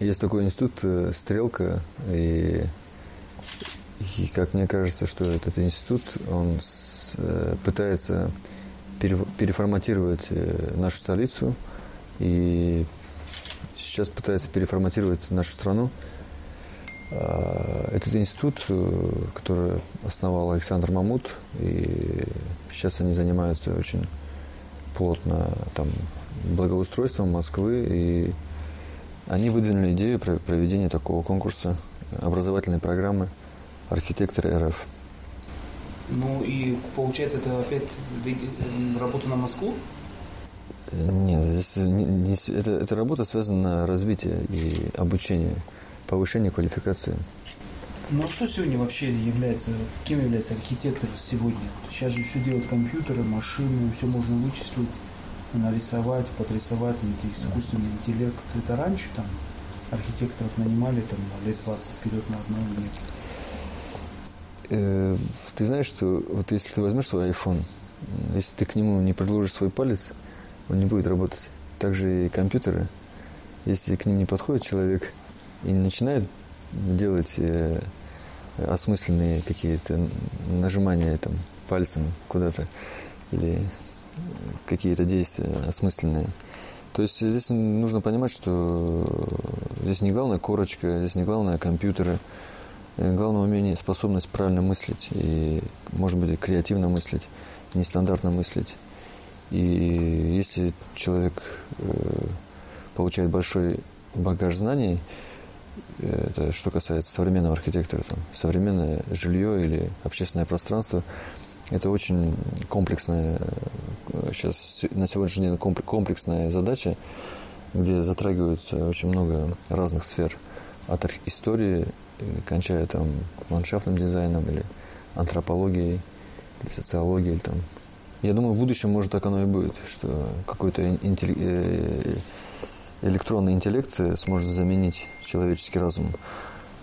[0.00, 2.64] Есть такой институт э, «Стрелка», и,
[4.16, 8.30] и как мне кажется, что этот институт, он с, э, пытается
[9.00, 11.54] переформатировать э, нашу столицу
[12.20, 12.84] и
[13.76, 15.90] сейчас пытается переформатировать нашу страну.
[17.10, 18.64] А, этот институт,
[19.34, 22.22] который основал Александр Мамут, и
[22.70, 24.06] сейчас они занимаются очень
[24.94, 25.88] плотно там,
[26.44, 28.32] благоустройством Москвы и
[29.32, 31.76] они выдвинули идею проведения такого конкурса
[32.20, 33.26] образовательной программы
[33.88, 34.84] «Архитектор РФ».
[36.10, 37.84] Ну и получается, это опять
[39.00, 39.72] работа на Москву?
[40.92, 45.56] Нет, здесь, не, не, это, эта работа связана на развитие и обучение,
[46.06, 47.14] повышение квалификации.
[48.10, 49.70] Ну а что сегодня вообще является,
[50.04, 51.70] кем является архитектор сегодня?
[51.90, 54.90] Сейчас же все делают компьютеры, машины, все можно вычислить
[55.54, 56.96] нарисовать, подрисовать
[57.36, 58.36] искусственный интеллект.
[58.56, 59.26] Это раньше там
[59.90, 62.90] архитекторов нанимали там лет 20 вперед на одном нет.
[64.70, 65.16] Э,
[65.54, 67.62] ты знаешь, что вот если ты возьмешь свой iPhone,
[68.34, 70.10] если ты к нему не предложишь свой палец,
[70.68, 71.48] он не будет работать.
[71.78, 72.86] Также и компьютеры,
[73.64, 75.12] если к ним не подходит человек
[75.64, 76.26] и не начинает
[76.72, 77.80] делать э,
[78.58, 80.00] осмысленные какие-то
[80.50, 81.34] нажимания там
[81.68, 82.66] пальцем куда-то
[83.30, 83.58] или
[84.66, 86.28] какие-то действия осмысленные.
[86.92, 89.06] То есть здесь нужно понимать, что
[89.82, 92.18] здесь не главная корочка, здесь не главное компьютеры,
[92.96, 97.26] главное умение, способность правильно мыслить и, может быть, креативно мыслить,
[97.74, 98.74] нестандартно мыслить.
[99.50, 101.42] И если человек
[101.78, 101.92] э,
[102.94, 103.80] получает большой
[104.14, 104.98] багаж знаний,
[105.98, 111.02] это что касается современного архитектора, там, современное жилье или общественное пространство,
[111.70, 112.34] это очень
[112.68, 113.38] комплексная,
[114.32, 116.96] сейчас на сегодняшний день комплексная задача,
[117.74, 120.36] где затрагивается очень много разных сфер.
[120.88, 121.86] От истории,
[122.44, 123.08] кончая там
[123.50, 124.62] ландшафтным дизайном или
[125.14, 126.00] антропологией,
[126.62, 127.34] или социологией.
[127.34, 127.54] Или, там.
[128.22, 130.82] Я думаю, в будущем, может, так оно и будет, что какой-то.
[130.82, 132.14] Э,
[133.02, 136.12] электронный интеллект сможет заменить человеческий разум.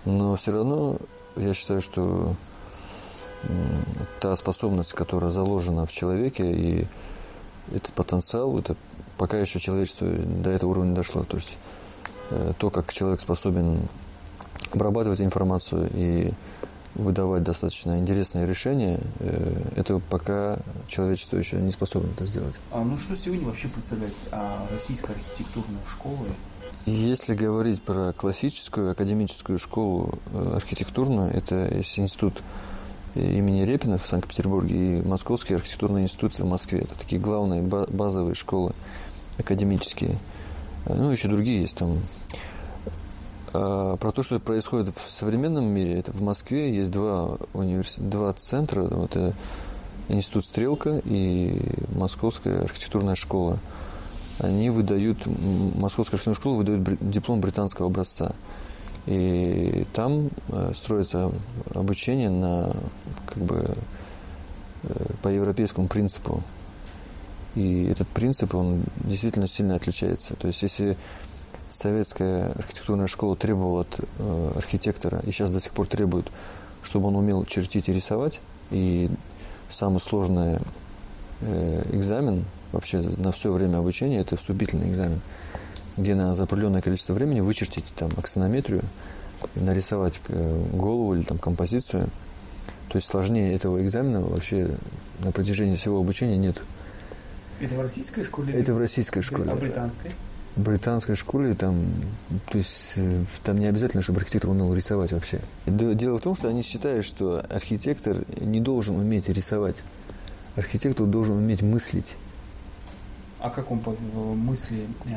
[0.06, 0.97] Но все равно
[1.38, 2.35] я считаю, что
[4.19, 6.88] та способность, которая заложена в человеке, и
[7.74, 8.75] этот потенциал, это
[9.18, 11.24] пока еще человечество до этого уровня дошло.
[11.24, 11.57] То есть
[12.31, 13.81] э, то, как человек способен
[14.72, 16.34] обрабатывать информацию и
[16.96, 22.56] выдавать достаточно интересные решения, э, это пока человечество еще не способно это сделать.
[22.72, 26.25] А ну что сегодня вообще представляет а, российская архитектурная школа?
[26.85, 32.41] Если говорить про классическую академическую школу э, архитектурную, это есть институт
[33.16, 36.80] имени Репина в Санкт-Петербурге и Московский архитектурный институт в Москве.
[36.80, 38.74] Это такие главные базовые школы
[39.38, 40.18] академические.
[40.86, 42.00] Ну, еще другие есть там.
[43.52, 47.96] А про то, что происходит в современном мире, это в Москве есть два, универс...
[47.97, 48.84] два центра.
[48.84, 49.34] Вот, это
[50.08, 51.59] Институт Стрелка и
[51.96, 53.59] Московская архитектурная школа.
[54.40, 55.18] Они выдают,
[55.76, 58.34] Московская архитектурная школа выдает диплом британского образца.
[59.06, 61.32] И там э, строится
[61.74, 62.76] обучение на
[63.26, 63.76] как бы
[64.84, 66.44] э, по европейскому принципу.
[67.56, 70.36] И этот принцип, он действительно сильно отличается.
[70.36, 70.96] То есть, если
[71.70, 76.28] советская архитектурная школа требовала от э, архитектора, и сейчас до сих пор требует,
[76.84, 79.09] чтобы он умел чертить и рисовать, и
[79.70, 80.59] самый сложный
[81.42, 82.44] экзамен
[82.74, 85.22] вообще на все время обучения– это вступительный экзамен–
[86.00, 88.84] где надо за определенное количество времени вычертить там аксонометрию,
[89.56, 92.10] нарисовать э, голову или там композицию.
[92.90, 94.76] То есть сложнее этого экзамена вообще
[95.20, 96.62] на протяжении всего обучения нет.
[97.59, 98.54] Это в российской школе?
[98.54, 99.52] Это в российской школе.
[99.52, 100.12] А британской?
[100.56, 101.86] В британской школе там,
[102.50, 105.40] то есть э, там не обязательно, чтобы архитектор умел рисовать вообще.
[105.68, 109.76] Дело в том, что они считают, что архитектор не должен уметь рисовать.
[110.56, 112.16] Архитектор должен уметь мыслить.
[113.40, 113.82] А как он
[114.36, 115.12] мысли э,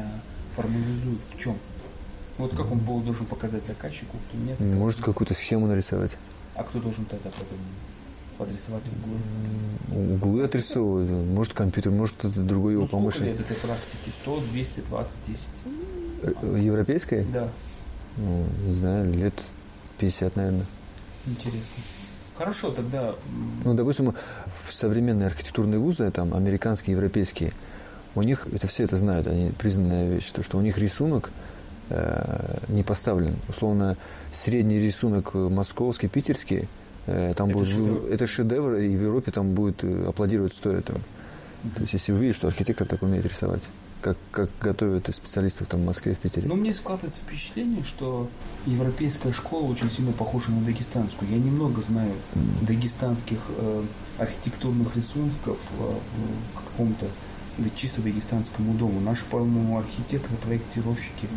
[0.56, 1.56] формализует в чем?
[2.38, 4.58] Вот как он был должен показать заказчику, кто нет.
[4.60, 6.12] Может какую-то схему нарисовать.
[6.54, 7.58] А кто должен тогда потом
[8.38, 10.14] подрисовать углы?
[10.14, 11.10] Углы отрисовывать.
[11.10, 13.22] Может компьютер, может кто-то другой его ну, помощник.
[13.22, 14.12] лет этой практики?
[14.22, 16.64] 100, 200, 20, 10?
[16.64, 17.24] Европейской?
[17.32, 17.48] Да.
[18.16, 19.34] Ну, не знаю, лет
[19.98, 20.66] 50, наверное.
[21.26, 21.82] Интересно.
[22.36, 23.14] Хорошо, тогда...
[23.64, 24.14] Ну, допустим,
[24.46, 27.52] в современные архитектурные вузы, там, американские, европейские,
[28.14, 31.30] у них, это все это знают, они признанная вещь, то, что у них рисунок
[31.90, 33.36] э, не поставлен.
[33.48, 33.96] Условно,
[34.32, 36.68] средний рисунок московский, питерский,
[37.06, 38.06] э, там это будет, шедевр.
[38.10, 40.80] это шедевр, и в Европе там будет э, аплодировать стоя.
[40.80, 41.74] Mm-hmm.
[41.76, 43.62] То есть, если вы видите, что архитектор так умеет рисовать.
[44.02, 46.48] как, как готовят специалистов там в Москве, в Питере.
[46.48, 48.28] Но мне складывается впечатление, что
[48.66, 51.30] европейская школа очень сильно похожа на дагестанскую.
[51.30, 52.66] Я немного знаю mm.
[52.66, 53.84] дагестанских э,
[54.18, 55.94] архитектурных рисунков э,
[56.54, 57.06] в каком-то
[57.76, 59.00] чисто дагестанскому дому.
[59.00, 61.28] Наши, по-моему, архитекторы, проектировщики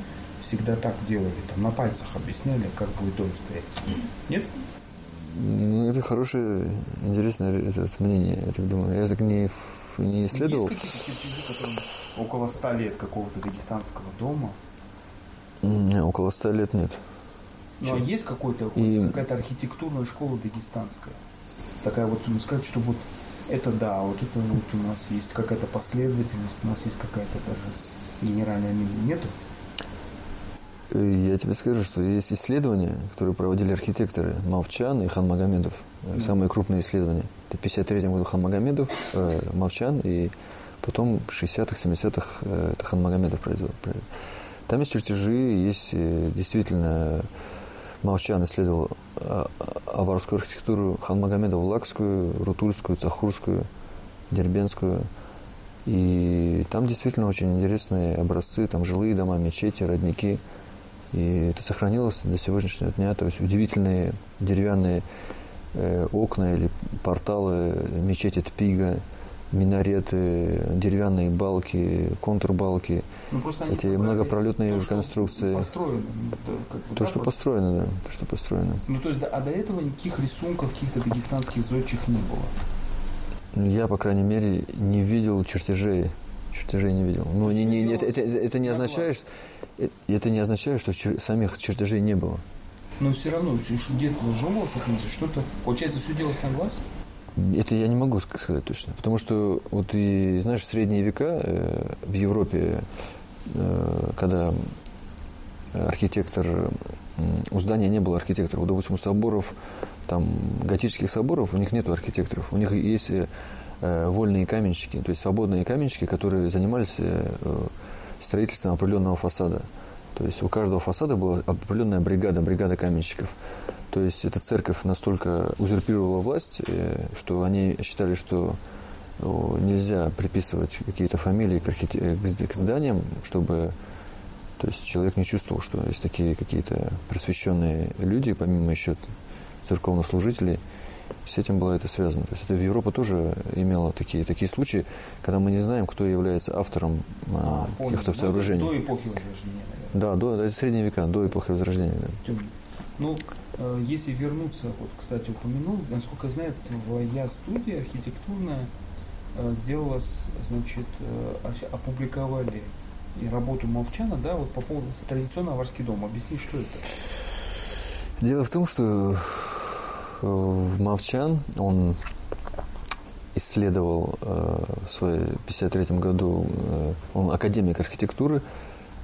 [0.43, 3.99] всегда так делали, там на пальцах объясняли, как будет дом стоять.
[4.29, 4.43] Нет?
[5.37, 6.71] Ну, это хорошее,
[7.03, 9.01] интересное это, мнение, я так думаю.
[9.01, 9.49] Я так не,
[9.97, 10.69] не исследовал.
[10.69, 11.75] Есть какие-то чертежи, которым
[12.17, 14.51] около ста лет какого-то дагестанского дома?
[15.61, 16.91] Не, около ста лет нет.
[17.81, 19.01] Ну, а есть какой-то, И...
[19.07, 21.13] какая-то архитектурная школа дагестанская?
[21.83, 22.95] Такая вот, ну, сказать, что вот
[23.49, 28.31] это да, вот это вот у нас есть какая-то последовательность, у нас есть какая-то даже
[28.33, 29.15] генеральная линия.
[29.15, 29.27] Нету?
[30.91, 35.73] Э, я тебе скажу, что есть исследования, которые проводили архитекторы Мовчан и Хан Магомедов.
[36.03, 36.21] Да.
[36.21, 37.23] Самые крупные исследования.
[37.49, 40.29] Это в 53 году Хан Магомедов, э, Мовчан, и
[40.81, 43.69] потом в 60-х, 70-х э, это Хан Магомедов произвел.
[44.67, 47.21] Там есть чертежи, есть э, действительно
[48.05, 53.63] Мовчан исследовал а, а, аварскую архитектуру, Хан Магомедов Лакскую, Рутульскую, Цахурскую,
[54.31, 55.01] Дербенскую.
[55.85, 60.39] И там действительно очень интересные образцы, там жилые дома, мечети, родники–
[61.15, 63.13] и это сохранилось до сегодняшнего дня.
[63.13, 64.11] То есть удивительные
[64.41, 65.01] деревянные
[65.73, 66.69] э, окна или
[67.03, 68.99] порталы мечети Тпига,
[69.55, 73.41] минареты, деревянные балки, контрбалки, ну,
[73.71, 75.53] эти многопролетные то, конструкции.
[75.53, 77.19] Построено, да, как бы, то, да, что просто...
[77.19, 78.75] построено, да, то, что построено.
[78.87, 83.67] Ну, то есть, а до этого никаких рисунков каких-то дагестанских зодчих не было?
[83.67, 86.11] Я, по крайней мере, не видел чертежей
[86.55, 87.27] чертежей не видел.
[87.33, 91.57] Но не, не, это, это, это не означает, что, это не означает, что чер, самих
[91.57, 92.39] чертежей не было.
[92.99, 93.57] Но все равно,
[93.89, 94.79] где-то выжевывался,
[95.11, 96.79] что-то, получается, все делалось на глаз?
[97.37, 98.93] Это я не могу сказать точно.
[98.93, 102.81] Потому что, вот и, знаешь, в средние века э, в Европе,
[103.53, 104.53] э, когда
[105.73, 106.69] архитектор, э,
[107.51, 108.61] у здания не было архитектора.
[108.61, 109.53] Вот, допустим, у соборов,
[110.07, 110.27] там,
[110.63, 112.53] готических соборов, у них нет архитекторов.
[112.53, 113.11] У них есть
[113.81, 116.95] вольные каменщики, то есть свободные каменщики, которые занимались
[118.21, 119.63] строительством определенного фасада.
[120.15, 123.29] То есть у каждого фасада была определенная бригада, бригада каменщиков.
[123.95, 128.55] То есть эта церковь настолько узурпировала власть, э, что они считали, что
[129.21, 132.17] нельзя приписывать какие-то фамилии к, архите...
[132.17, 133.71] к зданиям, чтобы
[134.57, 138.97] то есть человек не чувствовал, что есть такие какие-то просвещенные люди, помимо еще
[139.65, 140.59] церковных служителей,
[141.25, 142.25] с этим было это связано.
[142.25, 144.85] То есть это в Европа тоже имела такие, такие случаи,
[145.21, 147.01] когда мы не знаем, кто является автором
[147.33, 148.59] а, каких-то сооружений.
[148.59, 149.63] До эпохи Возрождения,
[149.93, 150.01] наверное.
[150.01, 151.93] Да, до, это средние века, до эпохи Возрождения.
[152.27, 152.33] Да.
[152.97, 153.17] Ну,
[153.57, 158.65] э, если вернуться, вот, кстати, упомянул, насколько я знаю, твоя студия архитектурная
[159.37, 160.01] э, сделала,
[160.49, 162.63] значит, э, опубликовали
[163.21, 166.05] и работу Мовчана, да, вот по поводу традиционного аварский дом.
[166.05, 166.67] Объясни, что это?
[168.21, 169.17] Дело в том, что
[170.21, 171.39] Мовчан.
[171.57, 171.95] Он
[173.35, 176.47] исследовал в своем 53 году,
[177.13, 178.41] он академик архитектуры,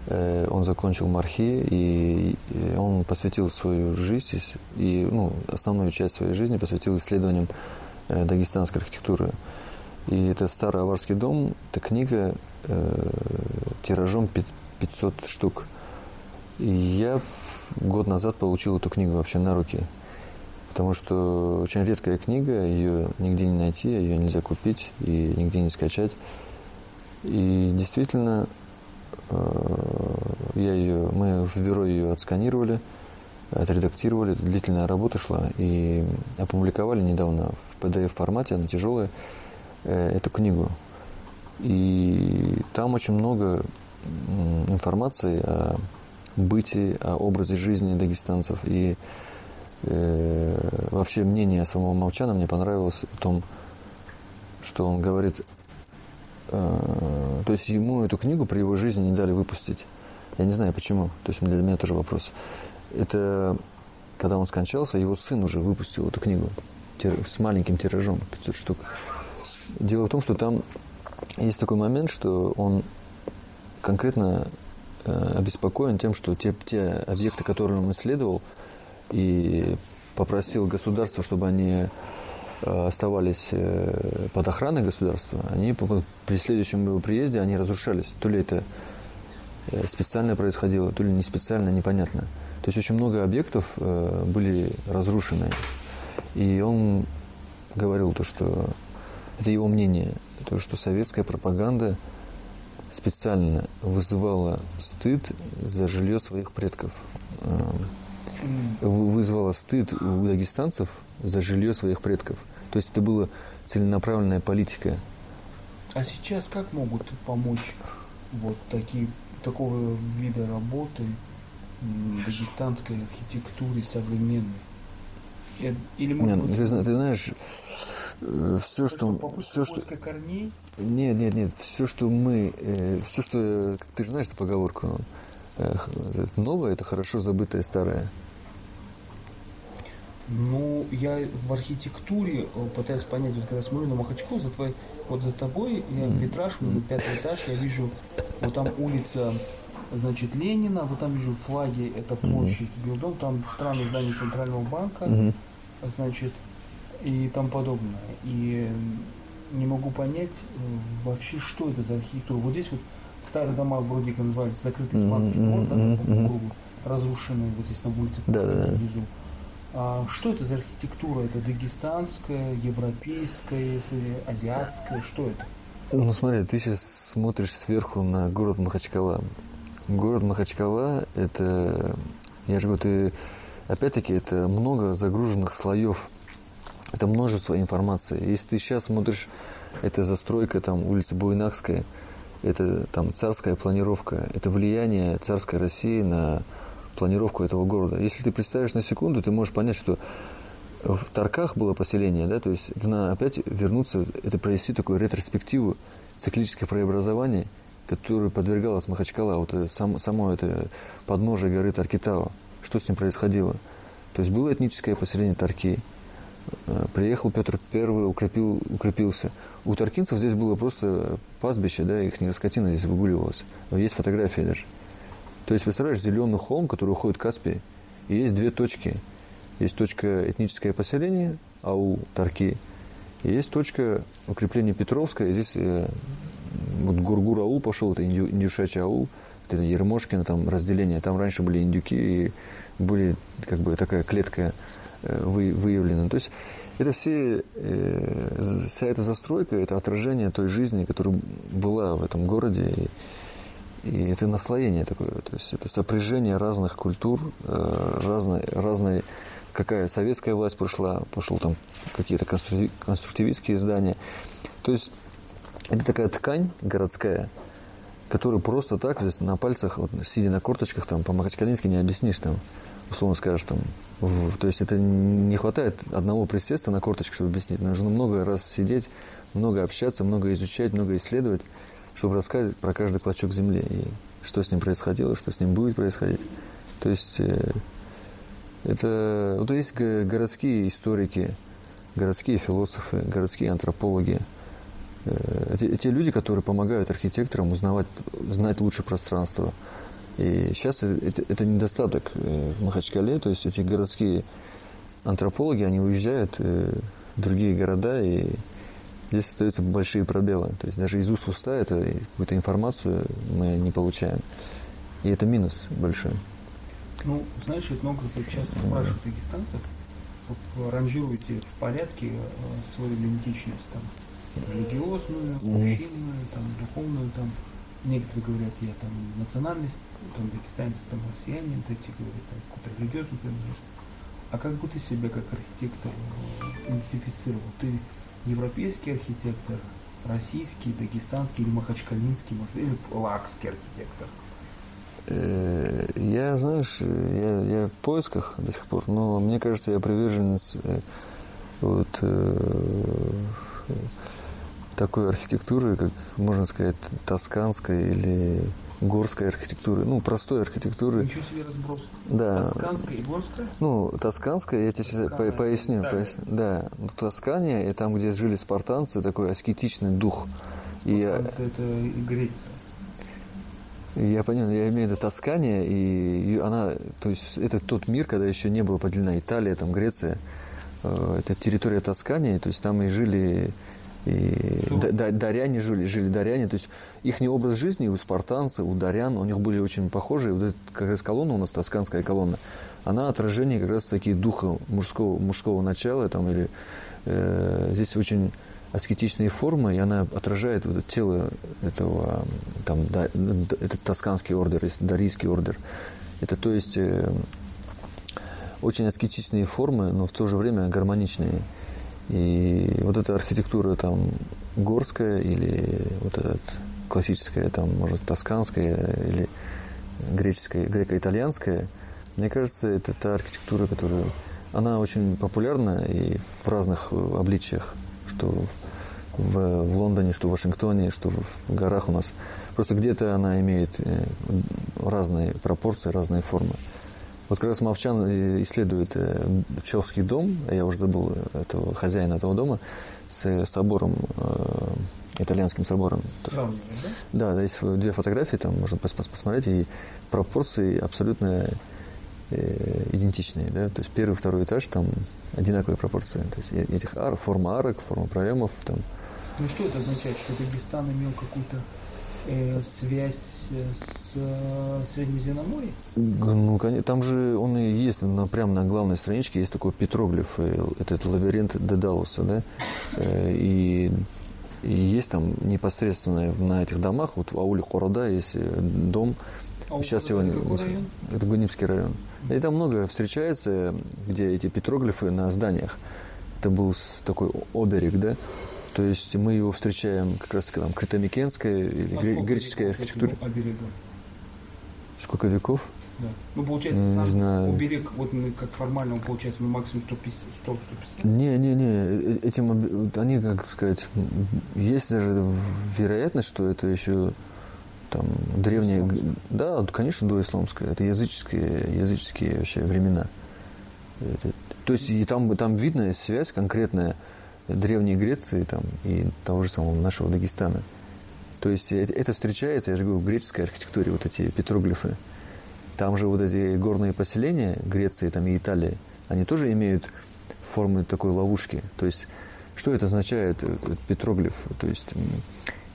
[0.07, 2.35] он закончил Мархи, и,
[2.77, 4.41] он посвятил свою жизнь,
[4.75, 7.47] и ну, основную часть своей жизни посвятил исследованиям
[8.09, 9.31] э, дагестанской архитектуры.
[10.07, 12.33] И это «Старый аварский дом», это книга
[12.63, 13.09] э,
[13.83, 14.27] тиражом
[14.79, 15.65] 500 штук.
[16.57, 17.19] И я
[17.79, 19.81] год назад получил эту книгу вообще на руки–
[20.71, 25.69] потому что очень редкая книга, ее нигде не найти, ее нельзя купить и нигде не
[25.69, 26.11] скачать.
[27.23, 28.60] И действительно, э,
[30.55, 32.79] я ее, мы в бюро ее отсканировали,
[33.51, 36.05] отредактировали, длительная работа шла, и
[36.37, 39.09] опубликовали недавно в PDF формате, она тяжелая,
[39.83, 40.69] э, эту книгу.
[41.59, 43.63] И там очень много
[44.67, 45.75] информации о
[46.35, 48.59] бытии, о образе жизни дагестанцев.
[48.63, 48.95] И
[49.83, 53.41] э, вообще мнение самого Молчана мне понравилось о том,
[54.63, 55.43] что он говорит, э,
[56.51, 59.85] то есть ему эту книгу при его жизни не дали выпустить.
[60.37, 62.31] Я не знаю почему, то есть для меня тоже вопрос.
[62.95, 63.57] Это
[64.17, 66.49] когда он скончался, его сын уже выпустил эту книгу
[67.01, 68.77] с маленьким тиражом, 500 штук.
[69.79, 70.61] Дело в том, что там
[71.37, 72.83] есть такой момент, что он
[73.81, 74.45] конкретно
[75.05, 78.41] э, обеспокоен тем, что те, те объекты, которые он исследовал,
[79.09, 79.75] и
[80.15, 81.87] попросил государство, чтобы они э,
[82.63, 85.73] оставались э, под охраной государства, они
[86.25, 88.13] при следующем его приезде они разрушались.
[88.19, 88.63] То ли это
[89.71, 92.21] э, специально происходило, то ли не специально, непонятно.
[92.61, 95.49] То есть очень много объектов были разрушены.
[96.35, 97.05] И он
[97.75, 98.69] говорил то, что
[99.39, 100.13] это его мнение,
[100.45, 101.97] то, что советская пропаганда
[102.91, 106.91] специально вызывала стыд за жилье своих предков.
[107.41, 107.57] Э,
[108.81, 110.89] вызвала стыд у дагестанцев
[111.23, 112.37] за жилье своих предков.
[112.71, 113.27] То есть это была
[113.67, 114.97] целенаправленная политика.
[115.93, 117.73] А сейчас как могут помочь
[118.31, 119.07] вот такие,
[119.43, 121.03] такого вида работы
[122.25, 124.45] дагестанской архитектуре современной?
[125.59, 127.31] Э, или может нет, быть, ты, ты знаешь,
[128.21, 130.51] э, все, что, все, что, корней?
[130.77, 134.99] нет, нет, нет, все, что мы, э, все, что, ты же знаешь эту поговорку,
[136.37, 138.07] новое это хорошо забытое старое.
[140.27, 144.73] Ну, я в архитектуре пытаюсь понять, вот когда смотрю на Махачкал, за твой,
[145.09, 146.81] вот за тобой, я витраж, mm.
[146.87, 147.89] пятый этаж, я вижу,
[148.39, 149.33] вот там улица,
[149.93, 152.85] значит, Ленина, вот там вижу флаги, это площадь, mm-hmm.
[152.85, 155.33] Билдом, там странное здание Центрального банка, mm-hmm
[155.95, 156.31] значит,
[157.03, 157.99] и тому подобное.
[158.23, 158.69] И
[159.53, 160.59] не могу понять э,
[161.03, 162.37] вообще, что это за архитектура.
[162.37, 162.79] Вот здесь вот
[163.27, 166.27] старые дома вроде как назывались закрытый испанский mm-hmm, да, mm-hmm.
[166.27, 166.51] кругу,
[166.85, 169.01] разрушенные вот здесь на улице да, да, внизу.
[169.73, 171.21] А что это за архитектура?
[171.21, 173.81] Это дагестанская, европейская,
[174.27, 175.01] азиатская?
[175.01, 175.45] Что это?
[175.93, 179.21] Ну смотри, ты сейчас смотришь сверху на город Махачкала.
[179.87, 181.95] Город Махачкала это,
[182.47, 183.13] я же говорю, ты
[183.67, 186.07] опять-таки, это много загруженных слоев,
[186.91, 188.23] это множество информации.
[188.23, 189.27] Если ты сейчас смотришь,
[189.81, 191.83] это застройка там улицы Буйнакская,
[192.43, 196.43] это там царская планировка, это влияние царской России на
[196.97, 197.97] планировку этого города.
[197.97, 199.97] Если ты представишь на секунду, ты можешь понять, что
[200.83, 205.77] в Тарках было поселение, да, то есть это надо опять вернуться, это провести такую ретроспективу
[206.17, 207.45] циклических преобразований,
[207.87, 210.67] которое подвергалось Махачкала, вот это, сам, само это
[211.05, 212.31] подножие горы Таркитау
[212.71, 213.53] что с ним происходило.
[214.13, 215.79] То есть было этническое поселение Тарки.
[216.67, 219.31] Э, приехал Петр I, укрепил, укрепился.
[219.65, 223.43] У таркинцев здесь было просто пастбище, да, их скотина здесь выгуливалась.
[223.71, 224.63] Есть фотографии даже.
[225.45, 227.61] То есть, представляешь, зеленый холм, который уходит в Каспий,
[228.07, 228.95] и есть две точки.
[229.59, 232.57] Есть точка этническое поселение, аул, Тарки,
[233.23, 235.87] и есть точка укрепления Петровская, и здесь э,
[236.79, 239.07] вот Гургур аул пошел, это индюшачий аул,
[239.47, 242.31] это Ермошкина, там разделение, там раньше были индюки, и
[242.79, 244.53] были как бы такая клетка
[245.03, 246.09] э, вы, выявлена.
[246.09, 246.31] То есть
[246.77, 251.19] это все, э, вся эта застройка, это отражение той жизни, которая
[251.51, 252.73] была в этом городе.
[252.75, 252.87] И,
[253.83, 255.09] и это наслоение такое.
[255.09, 259.03] То есть это сопряжение разных культур, э, разной, разной
[259.53, 261.55] какая советская власть прошла, пошел там
[261.95, 263.95] какие-то конструктивистские здания.
[264.63, 264.91] То есть
[265.69, 267.29] это такая ткань городская,
[268.09, 272.37] которую просто так, на пальцах, вот, сидя на корточках, там, по Махачкалински не объяснишь, там,
[272.89, 273.57] условно скажешь, там,
[273.99, 277.61] в, то есть это не хватает одного присеста на корточках, чтобы объяснить.
[277.61, 278.89] Нужно много раз сидеть,
[279.33, 281.41] много общаться, много изучать, много исследовать,
[282.01, 283.87] чтобы рассказать про каждый клочок земли и
[284.23, 286.19] что с ним происходило, что с ним будет происходить.
[286.79, 287.51] То есть э,
[288.63, 291.33] это вот есть городские историки,
[291.95, 294.19] городские философы, городские антропологи,
[295.05, 297.87] Э, те, те люди, которые помогают архитекторам узнавать,
[298.19, 299.53] знать лучше пространство.
[300.17, 304.23] И сейчас это, это недостаток э, в Махачкале, то есть эти городские
[305.03, 306.73] антропологи, они уезжают в
[307.17, 308.35] другие города, и
[309.11, 310.49] здесь остаются большие пробелы.
[310.59, 314.19] То есть даже из уст уста это, какую-то информацию мы не получаем.
[315.03, 316.13] И это минус большой.
[317.03, 318.01] Ну, знаешь, ведь много
[318.31, 319.61] часто спрашивают дагестанцев,
[320.71, 322.11] ранжируете в порядке
[322.75, 323.81] свою идентичность там
[324.53, 327.29] религиозную, общинную, там, духовную, там,
[327.83, 329.75] некоторые говорят, я там национальность,
[330.15, 333.71] там, дагестанец, там, россияне, третьи говорят, там, какую-то религиозную принадлежность.
[334.31, 337.41] А как бы ты себя как архитектор э, идентифицировал?
[337.59, 337.77] Ты
[338.25, 339.57] европейский архитектор,
[340.05, 344.07] российский, дагестанский или махачкалинский, может, или лакский архитектор?
[345.07, 350.55] Э, я, знаешь, я, я в поисках до сих пор, но мне кажется, я приверженец
[350.63, 350.79] э,
[351.61, 351.87] вот,
[354.75, 356.75] такой архитектуры, как можно сказать,
[357.05, 358.41] тосканской или
[358.81, 361.03] горской архитектуры, ну, простой архитектуры.
[361.03, 361.83] Ничего себе разброс.
[362.09, 362.43] Да.
[362.43, 363.47] Тосканская и горская?
[363.59, 365.81] Ну, тосканская, я тебе сейчас по поясню.
[365.81, 365.89] Да.
[365.89, 366.23] Поясню.
[366.27, 366.69] да.
[366.77, 370.27] Ну, Тоскания, и там, где жили спартанцы, такой аскетичный дух.
[370.85, 371.29] И это
[371.63, 372.35] и Греция.
[373.95, 376.71] Я понял, я имею в виду Тоскания, и она,
[377.01, 380.17] то есть это тот мир, когда еще не было поделена Италия, там Греция,
[380.83, 383.51] э, это территория Тоскании, то есть там и жили
[384.05, 386.69] и да, даряне жили, жили даряне, то есть
[387.03, 390.33] их образ жизни у спартанцев, у дарян, у них были очень похожие.
[390.33, 392.37] Вот эта как раз колонна у нас, тосканская колонна,
[392.83, 396.49] она отражение как раз таки духа мужского, мужского начала, там, или
[397.05, 398.31] э, здесь очень
[398.73, 401.29] аскетичные формы, и она отражает вот тело
[401.61, 402.23] этого,
[402.65, 405.57] там, да, этот тосканский ордер, дарийский ордер.
[406.21, 407.11] Это, то есть, э,
[408.61, 411.41] очень аскетичные формы, но в то же время гармоничные.
[412.11, 414.11] И вот эта архитектура там
[414.57, 416.37] горская или вот эта
[416.89, 419.29] классическая, там, может, тосканская или
[420.11, 421.67] греческая, греко-итальянская,
[422.17, 424.03] мне кажется, это та архитектура, которая,
[424.51, 427.73] она очень популярна и в разных обличиях,
[428.07, 428.43] что
[429.17, 432.11] в, в Лондоне, что в Вашингтоне, что в горах у нас.
[432.55, 434.03] Просто где-то она имеет э,
[434.83, 436.51] разные пропорции, разные формы.
[437.31, 438.95] Вот как раз Мовчан э, исследует
[439.63, 442.59] Пчелский дом, я уже забыл этого хозяина этого дома,
[443.09, 443.95] с собором,
[445.17, 446.01] итальянским собором.
[446.25, 446.61] Сравнивать,
[447.13, 447.33] да?
[447.33, 449.65] Да, есть две фотографии, там можно посмотреть, и
[450.09, 451.49] пропорции абсолютно
[452.31, 454.85] Э, идентичные, да, то есть первый, второй этаж там
[455.35, 458.77] одинаковые пропорции, то есть этих ар, форма арок, форма проемов там.
[459.37, 461.57] Ну что это означает, что Дагестан имел какую-то
[462.27, 463.15] э, связь
[463.49, 465.73] с э, Среднеземноморьем?
[465.95, 470.27] Ну, конечно, там же он и есть, на, прямо на главной страничке есть такой петроглиф,
[470.37, 472.41] э, этот лабиринт Дедалуса, да,
[472.97, 473.91] э, и
[474.63, 479.15] и есть там непосредственно на этих домах, вот в ауле Хорода есть э, дом,
[479.71, 480.33] а сейчас сегодня
[481.11, 481.93] это Гунимский район.
[482.29, 483.73] И там много встречается,
[484.07, 485.77] где эти петроглифы на зданиях.
[486.39, 486.75] Это был
[487.05, 488.15] такой оберег, да?
[488.73, 493.15] То есть мы его встречаем как раз там критомикенская или а греческая архитектура.
[494.99, 495.61] Сколько веков?
[495.99, 496.07] Да.
[496.35, 497.49] Ну, получается, не сам знаю.
[497.51, 502.91] уберег, вот мы как формально, он получается, ну, максимум 100-150 Не, не, не, э, этим,
[502.95, 503.85] они, как сказать,
[504.55, 505.31] есть даже
[505.77, 507.13] вероятность, что это еще
[507.91, 508.87] там древние,
[509.29, 513.05] да, конечно, доисламское, это языческие, языческие вообще времена.
[513.99, 514.31] Это,
[514.65, 516.95] то есть и там, там видна связь конкретная
[517.53, 520.61] древней Греции там, и того же самого нашего Дагестана.
[521.39, 524.95] То есть это, встречается, я же говорю, в греческой архитектуре, вот эти петроглифы.
[525.77, 528.77] Там же вот эти горные поселения Греции там, и Италии,
[529.07, 529.89] они тоже имеют
[530.53, 531.63] формы такой ловушки.
[531.77, 532.07] То есть
[532.55, 533.37] что это означает,
[533.87, 534.33] петроглиф?
[534.59, 534.93] То есть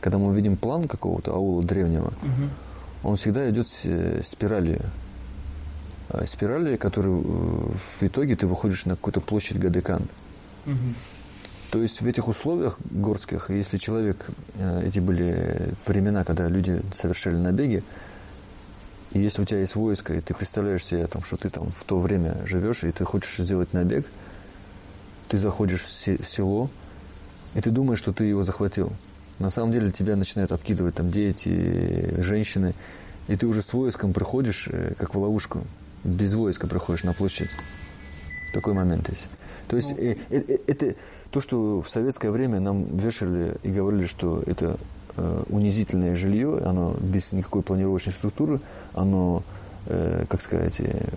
[0.01, 2.49] когда мы видим план какого-то аула древнего, угу.
[3.03, 3.67] он всегда идет
[4.25, 4.83] спиралью.
[6.09, 10.03] А спирали, которые э, в итоге ты выходишь на какую-то площадь Гадекан.
[10.67, 10.77] Угу.
[11.77, 17.37] То есть в этих условиях горских, если человек, э, эти были времена, когда люди совершали
[17.37, 17.83] набеги,
[19.13, 21.85] и если у тебя есть войско, и ты представляешь себе, там, что ты там в
[21.85, 24.07] то время живешь, и ты хочешь сделать набег,
[25.29, 26.71] ты заходишь в село,
[27.55, 28.91] и ты думаешь, что ты его захватил.
[29.39, 32.73] На самом деле тебя начинают обкидывать там дети, женщины,
[33.29, 35.63] и ты уже с войском приходишь, э, как в ловушку.
[36.05, 37.51] Без войска приходишь на площадь.
[38.55, 39.27] Такой момент есть.
[39.69, 40.95] То есть ну, э, э, э, это
[41.31, 44.79] то, что в советское время нам вешали и говорили, что это
[45.17, 48.61] э, унизительное жилье, оно без никакой планировочной структуры,
[48.95, 49.43] оно,
[49.87, 51.09] э, как сказать, э,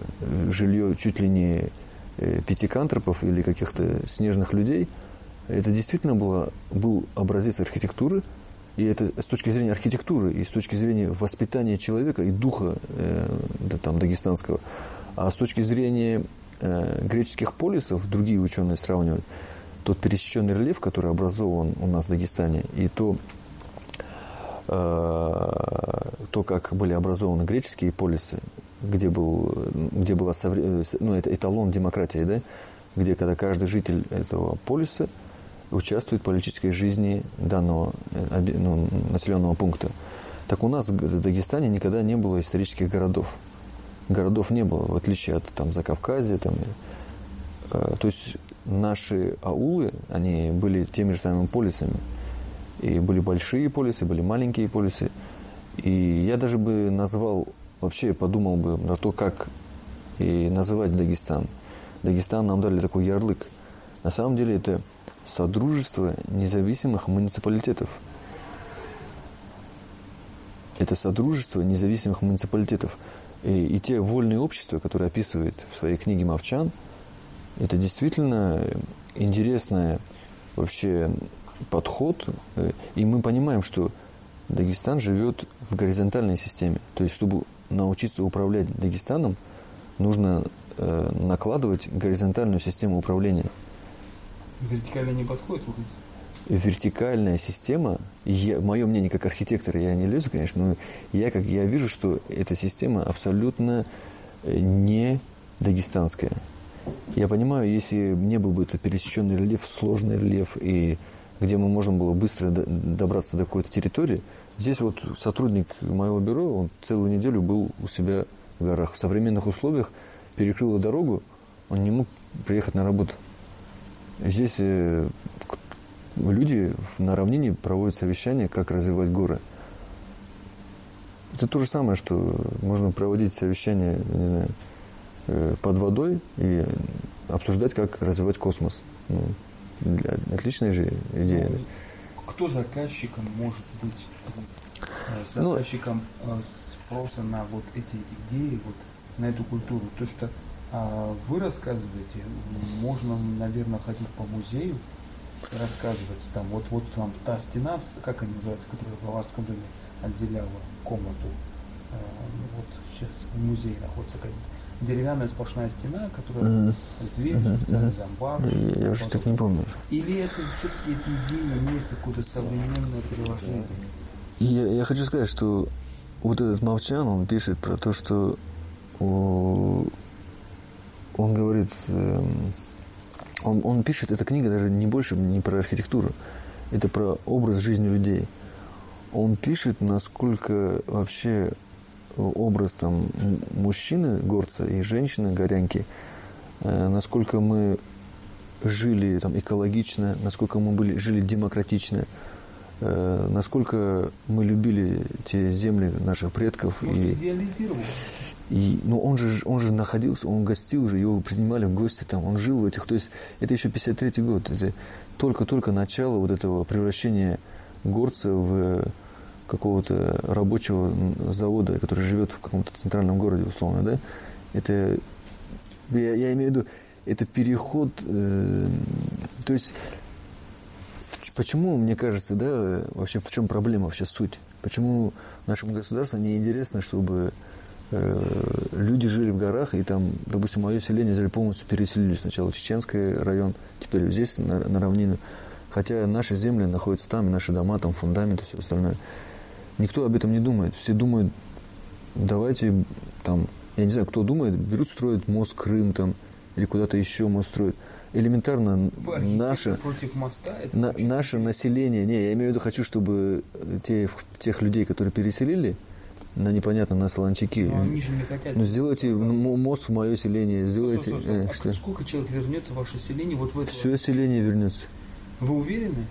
[0.52, 1.70] жилье чуть ли не
[2.46, 4.90] пятикантропов или каких-то снежных людей–
[5.50, 8.22] это действительно было, был образец архитектуры,
[8.78, 12.76] и это с точки зрения архитектуры, и с точки зрения воспитания человека и духа
[13.60, 14.60] да, там, дагестанского.
[15.16, 16.22] А с точки зрения
[16.62, 19.26] э, греческих полисов, другие ученые сравнивают,
[19.84, 23.16] тот пересеченный рельеф, который образован у нас в Дагестане, и то,
[24.68, 28.40] э, то как были образованы греческие полисы,
[28.82, 30.34] где, был, где была
[31.00, 32.42] ну, это эталон демократии, да,
[32.96, 35.08] где когда каждый житель этого полиса–
[35.72, 37.94] участвует в политической жизни данного
[38.56, 39.90] ну, населенного пункта.
[40.48, 43.36] Так у нас в Дагестане никогда не было исторических городов.
[44.08, 46.38] Городов не было, в отличие от там, Закавказья.
[46.38, 46.56] Там,
[47.70, 51.96] то есть наши аулы, они были теми же самыми полисами.
[52.82, 55.12] И были большие полисы, были маленькие полисы.
[55.78, 57.48] И я даже бы назвал,
[57.82, 59.48] вообще подумал бы на то, как
[60.18, 61.48] и называть Дагестан.
[62.04, 63.46] Дагестан нам дали такой ярлык.
[64.04, 64.82] На самом деле это
[65.28, 67.90] Содружество независимых муниципалитетов.
[70.80, 72.98] Это Содружество независимых муниципалитетов.
[73.44, 76.72] И, и те вольные общества, которые описывает в своей книге Мовчан,
[77.60, 78.66] это действительно
[79.16, 79.98] интересный
[80.56, 81.12] вообще
[81.70, 82.26] подход.
[82.96, 83.92] И мы понимаем, что
[84.50, 86.80] Дагестан живет в горизонтальной системе.
[86.96, 89.36] То есть, чтобы научиться управлять Дагестаном,
[89.98, 90.46] нужно
[90.78, 93.46] э, накладывать горизонтальную систему управления–
[94.62, 95.90] Вертикально не подходит, выходит?
[96.50, 100.76] Вертикальная система, я, мое мнение как архитектора, я не лезу, конечно, но
[101.14, 103.86] я, как, я вижу, что эта система абсолютно
[104.44, 105.20] э, не
[105.60, 106.32] дагестанская.
[107.16, 110.98] Я понимаю, если не был бы это пересеченный рельеф, сложный рельеф и
[111.40, 114.22] где мы можем было быстро добраться до какой-то территории.
[114.58, 118.26] Здесь вот сотрудник моего бюро, он целую неделю был у себя
[118.60, 118.94] в горах.
[118.94, 119.90] В современных условиях
[120.36, 121.24] перекрыла дорогу,
[121.70, 122.08] он не мог
[122.46, 123.14] приехать на работу.
[124.20, 125.08] Здесь э,
[126.18, 129.40] люди на равнине проводят совещания, как развивать горы.
[131.36, 134.50] Это то же самое, что можно проводить совещания не знаю,
[135.62, 136.66] под водой и
[137.28, 138.82] обсуждать, как развивать космос.
[139.08, 139.22] Ну,
[139.82, 141.50] для, отличная же идея.
[141.50, 141.60] Ну,
[142.26, 143.94] кто заказчиком может быть
[144.28, 146.40] э, ну, заказчиком ну,
[146.86, 147.98] спроса на вот эти
[148.30, 148.76] идеи, вот
[149.18, 149.82] на эту культуру?
[149.98, 150.30] То, что
[150.72, 152.24] а, вы рассказываете,
[152.82, 154.78] можно, наверное, ходить по музею,
[155.52, 159.60] рассказывать там, вот, вот там та стена, как она называется, которая в Баварском доме
[160.04, 160.50] отделяла
[160.84, 161.28] комнату.
[161.92, 161.98] А,
[162.56, 166.74] вот сейчас в музее находится какая-то деревянная сплошная стена, которая mm-hmm.
[167.18, 167.98] дверь, специальный mm-hmm.
[167.98, 168.46] зомбар.
[168.46, 169.64] Я, я уже так не помню.
[169.90, 173.66] Или это все-таки эти идеи имеют какое-то современное приложение?
[174.40, 175.68] Я, я хочу сказать, что
[176.24, 178.38] вот этот Молчан, он пишет про то, что
[179.00, 179.90] он
[181.16, 182.28] говорит, эм,
[183.44, 186.10] он, он пишет, эта книга даже не больше не про архитектуру,
[186.72, 188.26] это про образ жизни людей.
[189.12, 191.52] Он пишет, насколько вообще
[192.18, 193.08] образ там
[193.52, 195.86] мужчины горца и женщины горянки,
[196.62, 197.78] э, насколько мы
[198.64, 202.04] жили там экологично, насколько мы были, жили демократично,
[202.82, 206.82] э, насколько мы любили те земли наших предков.
[206.82, 207.34] Может, и,
[208.50, 212.26] и, ну, он же, он же находился, он гостил же, его принимали в гости там,
[212.26, 214.74] он жил в этих, то есть это еще 53 год, это
[215.18, 217.40] только-только начало вот этого превращения
[217.84, 218.88] горца в
[219.50, 220.94] какого-то рабочего
[221.32, 223.98] завода, который живет в каком-то центральном городе, условно, да,
[224.54, 224.98] это,
[225.92, 226.66] я, я имею в виду,
[227.06, 228.68] это переход, э,
[229.46, 229.74] то есть,
[231.36, 234.40] почему, мне кажется, да, вообще в чем проблема, вообще суть?
[234.62, 235.14] Почему
[235.48, 237.32] нашему государству не интересно, чтобы
[237.92, 238.24] э,
[238.74, 243.14] люди жили в горах, и там, допустим, мое селение взяли полностью переселились сначала в Чеченский
[243.14, 245.18] район, теперь здесь, на, на равнину.
[245.72, 248.96] Хотя наши земли находятся там, наши дома, там фундаменты, все остальное.
[249.80, 250.76] Никто об этом не думает.
[250.76, 251.32] Все думают,
[252.14, 252.84] давайте
[253.24, 256.14] там, я не знаю, кто думает, берут, строят мост Крым там,
[256.58, 257.76] или куда-то еще мост строят.
[258.12, 263.44] Элементарно наше, против моста, на, наше население, не, я имею в виду, хочу, чтобы
[263.84, 265.76] те, тех людей, которые переселили,
[266.36, 267.64] на непонятно на Солончаки.
[267.64, 268.56] Но они же не хотят.
[268.56, 271.12] Ну, сделайте мост в мое селение, сделайте.
[271.12, 271.66] Стоп, стоп, стоп.
[271.66, 273.38] Э, а сколько человек вернется в ваше селение?
[273.38, 274.82] Вот в это Все селение вернется.
[275.40, 276.06] Вы уверены?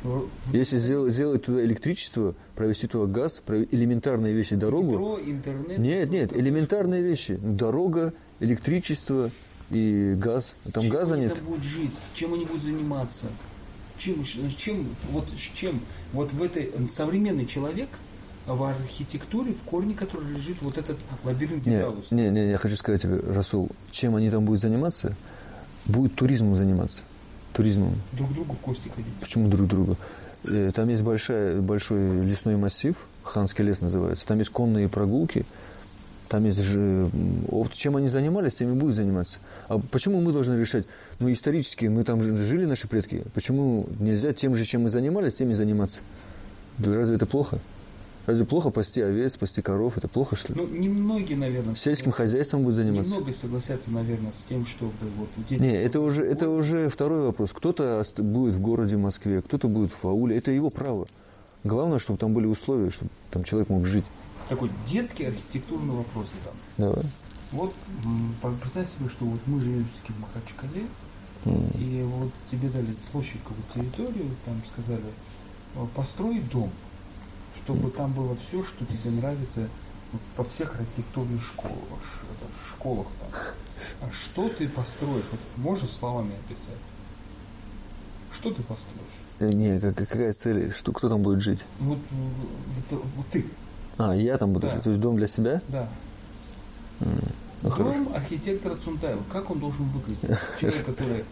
[0.52, 4.92] Если сделать, сделать туда электричество, провести туда газ, элементарные вещи, дорогу.
[4.92, 5.78] Метро, интернет.
[5.78, 7.36] Нет, нет, элементарные вещи.
[7.36, 9.30] Дорога, электричество
[9.70, 10.54] и газ.
[10.72, 11.34] Там чем газа нет.
[11.34, 11.92] Чем будут жить?
[12.14, 13.26] Чем они будут заниматься?
[13.98, 15.80] Чем, чем, вот, чем,
[16.12, 17.90] вот в этой современный человек
[18.46, 23.02] в архитектуре, в корне который лежит вот этот лабиринт Нет, не, не, я хочу сказать
[23.02, 25.14] тебе, Расул, чем они там будут заниматься?
[25.84, 27.02] Будет туризмом заниматься
[27.58, 27.92] туризмом.
[28.12, 29.12] Друг другу в гости ходить.
[29.20, 29.96] Почему друг другу?
[30.44, 32.94] Э, там есть большая, большой лесной массив,
[33.24, 34.24] Ханский лес называется.
[34.28, 35.44] Там есть конные прогулки,
[36.28, 37.10] там есть же...
[37.72, 39.38] Чем они занимались, тем и будут заниматься.
[39.68, 40.86] А почему мы должны решать?
[41.18, 43.24] Ну, исторически мы там жили, наши предки.
[43.34, 45.98] Почему нельзя тем же, чем мы занимались, тем и заниматься?
[46.78, 47.58] Разве это плохо?
[48.28, 49.96] Разве плохо пасти овец, пасти коров?
[49.96, 50.60] Это плохо, что ли?
[50.60, 51.74] Ну, немногие, наверное.
[51.74, 53.10] Сельским хозяйством будут заниматься.
[53.10, 55.58] Немного согласятся, наверное, с тем, чтобы вот дети...
[55.62, 57.52] Не, это уже, это уже второй вопрос.
[57.54, 60.36] Кто-то будет в городе Москве, кто-то будет в ауле.
[60.36, 61.06] Это его право.
[61.64, 64.04] Главное, чтобы там были условия, чтобы там человек мог жить.
[64.50, 66.54] Такой детский архитектурный вопрос там.
[66.76, 67.02] Давай.
[67.52, 67.72] Вот
[68.60, 70.86] представь себе, что вот мы живем все-таки в Махачкале,
[71.46, 71.82] mm.
[71.82, 75.06] и вот тебе дали площадь какую-то территорию, там сказали,
[75.94, 76.70] построй дом
[77.68, 79.68] чтобы там было все, что тебе нравится
[80.38, 81.76] во всех архитектурных школах.
[82.70, 83.28] школах там.
[84.00, 85.26] А что ты построишь?
[85.30, 86.80] Вот можешь словами описать?
[88.32, 89.18] Что ты построишь?
[89.40, 90.72] Э, не, какая цель?
[90.72, 91.60] Что, кто там будет жить?
[91.80, 91.98] Вот,
[92.90, 93.44] вот, вот ты.
[93.98, 94.74] А, я там буду да.
[94.74, 94.84] жить?
[94.84, 95.60] То есть дом для себя?
[95.68, 95.88] Да.
[97.00, 97.32] Mm,
[97.64, 98.14] ну, дом хорошо.
[98.14, 99.22] архитектора Цунтаева.
[99.30, 100.38] Как он должен выглядеть?
[100.58, 101.24] Человек, который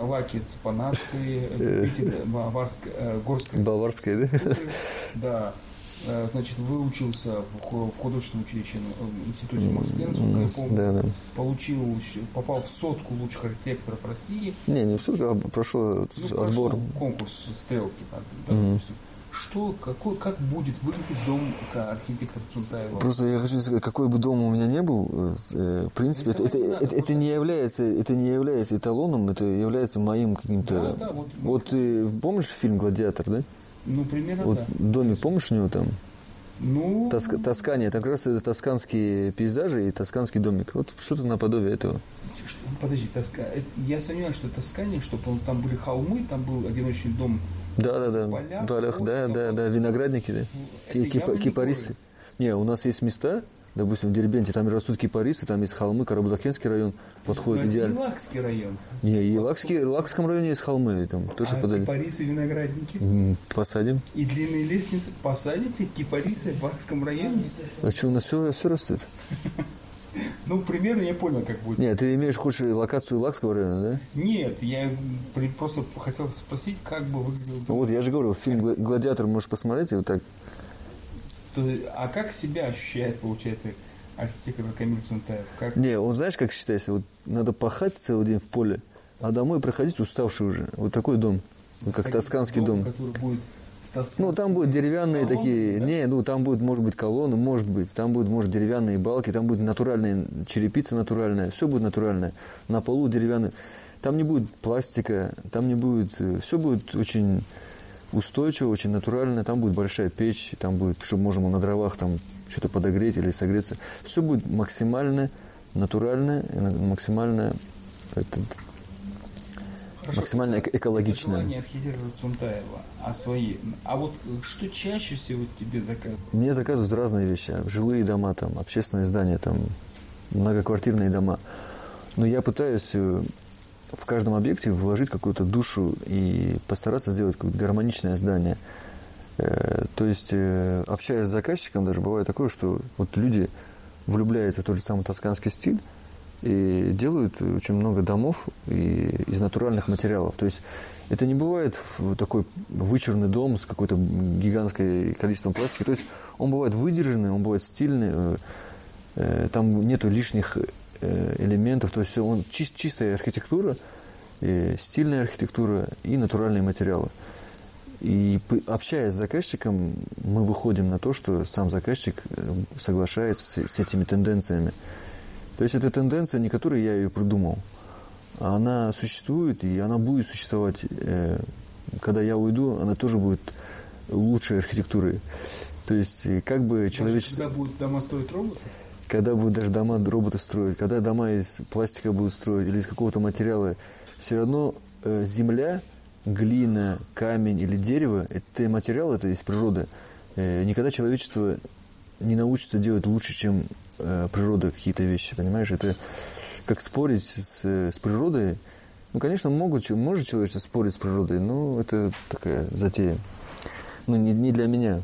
[0.00, 3.62] лакец по нации, баварской, э, горской...
[3.62, 4.56] Баварской, да?
[5.14, 5.54] Да.
[6.06, 10.76] Э, значит, выучился в художественном училище э, в институте Москвы, насколько я помню.
[10.76, 11.08] Да, да.
[11.34, 11.98] Получил,
[12.34, 14.52] попал в сотку лучших архитекторов России.
[14.66, 16.76] Не, не в сотку, а прошел ну, отбор.
[16.98, 18.80] конкурс стрелки, да, mm-hmm.
[19.34, 21.40] Что, какой, как будет выглядеть дом
[21.74, 22.98] архитектора Цунтаева?
[22.98, 26.44] Просто я хочу сказать, какой бы дом у меня не был, э, в принципе, это,
[26.44, 30.74] это, это, это, это не является, это не является эталоном, это является моим каким-то.
[30.74, 33.42] Да, да, вот, вот ты помнишь фильм Гладиатор, да?
[33.86, 34.64] Ну, примерно вот да.
[34.78, 35.88] Домик, помнишь у него там?
[36.60, 37.08] Ну...
[37.10, 40.74] Тоск, Тоскания, там как раз это тосканские пейзажи и тосканский домик.
[40.74, 42.00] Вот что-то наподобие этого.
[42.80, 43.42] Подожди, Тоска...
[43.76, 47.40] Я сомневаюсь, что Тоскания, чтобы там были холмы, там был одиночный дом
[47.76, 48.28] да, да, да.
[48.28, 50.44] Полях, полях да, да, да, виноградники, да.
[50.92, 51.94] Кип, кипарисы.
[52.38, 53.42] Не, у нас есть места,
[53.74, 56.92] допустим, в Дербенте, там растут кипарисы, там есть холмы, Карабудакенский район
[57.24, 57.92] подходит Но идеально.
[57.92, 58.78] Это Лакский район.
[59.02, 61.80] Не, и Лакский, в Лакском районе есть холмы, там тоже а подали.
[61.82, 63.36] кипарисы, виноградники?
[63.54, 64.00] Посадим.
[64.14, 67.44] И длинные лестницы посадите, кипарисы в Лакском районе?
[67.82, 69.06] А что, у нас все, все растет?
[70.46, 71.78] Ну, примерно я понял, как будет.
[71.78, 74.00] Нет, ты имеешь, хочешь локацию Лакского района, да?
[74.14, 74.90] Нет, я
[75.58, 77.54] просто хотел спросить, как бы выглядел...
[77.68, 80.20] Ну, вот я же говорю, фильм «Гладиатор» можешь посмотреть, и вот так.
[81.96, 83.68] А как себя ощущает, получается,
[84.16, 85.46] архитектор Камиль Цунтаев?
[85.58, 85.76] Как...
[85.76, 88.80] Не, он знаешь, как считается, вот надо пахать целый день в поле,
[89.20, 90.68] а домой проходить уставший уже.
[90.76, 91.40] Вот такой дом,
[91.82, 92.82] вот как тосканский дом.
[92.82, 92.92] дом.
[92.92, 93.40] Который будет
[94.18, 95.86] ну, там будут деревянные колонны, такие, да?
[95.86, 99.46] не, ну, там будет, может быть, колонны, может быть, там будут, может, деревянные балки, там
[99.46, 102.32] будет натуральная черепица натуральная, все будет натуральное.
[102.68, 103.50] На полу деревянный.
[104.00, 107.42] Там не будет пластика, там не будет, э, все будет очень
[108.12, 112.68] устойчиво, очень натурально, там будет большая печь, там будет, чтобы можно на дровах там что-то
[112.68, 113.76] подогреть или согреться.
[114.02, 115.30] Все будет максимально
[115.74, 116.44] натурально,
[116.88, 117.52] максимально
[118.14, 118.40] это,
[120.04, 121.32] Хорошо, максимально эко- экологично.
[121.36, 123.56] Желание архитектора Цунтаева, а свои.
[123.84, 124.12] А вот
[124.42, 126.32] что чаще всего тебе заказывают?
[126.32, 127.54] Мне заказывают разные вещи.
[127.66, 129.58] Жилые дома, там, общественные здания, там,
[130.32, 131.38] многоквартирные дома.
[132.16, 133.22] Но я пытаюсь э,
[133.92, 138.56] в каждом объекте вложить какую-то душу и постараться сделать какое-то гармоничное здание.
[139.38, 143.48] Э, то есть, э, общаясь с заказчиком, даже бывает такое, что вот люди
[144.06, 145.80] влюбляются в тот же самый тосканский стиль,
[146.42, 150.34] и делают очень много домов и из натуральных материалов.
[150.36, 150.64] То есть
[151.10, 151.78] это не бывает
[152.18, 155.84] такой вычурный дом с какой-то гигантской количеством пластика.
[155.84, 156.04] То есть
[156.38, 158.36] он бывает выдержанный, он бывает стильный, э,
[159.16, 160.56] э, там нету лишних
[161.00, 161.90] э, элементов.
[161.90, 163.76] То есть он чист, чистая архитектура,
[164.40, 167.08] стильная архитектура и натуральные материалы.
[168.00, 172.22] И общаясь с заказчиком, мы выходим на то, что сам заказчик
[172.78, 174.72] соглашается с этими тенденциями.
[175.56, 177.58] То есть это тенденция, не которую я ее придумал.
[178.40, 180.84] Она существует, и она будет существовать.
[180.90, 181.38] Э,
[182.00, 183.40] когда я уйду, она тоже будет
[184.08, 185.20] лучшей архитектурой.
[185.86, 187.42] То есть, как бы человечество...
[187.42, 188.60] Когда будут дома строить роботы?
[189.06, 193.20] Когда будут даже дома роботы строить, когда дома из пластика будут строить или из какого-то
[193.20, 193.76] материала,
[194.18, 195.82] все равно э, земля,
[196.24, 199.86] глина, камень или дерево, это материал, это из природы.
[200.36, 201.58] Э, никогда человечество
[202.24, 203.64] не научится делать лучше, чем
[203.98, 205.70] э, природа какие-то вещи, понимаешь?
[205.70, 205.94] Это
[206.66, 208.56] как спорить с, с природой.
[209.12, 213.16] Ну, конечно, могут, может человечество спорить с природой, но это такая затея.
[214.06, 215.00] Ну, не, не для меня.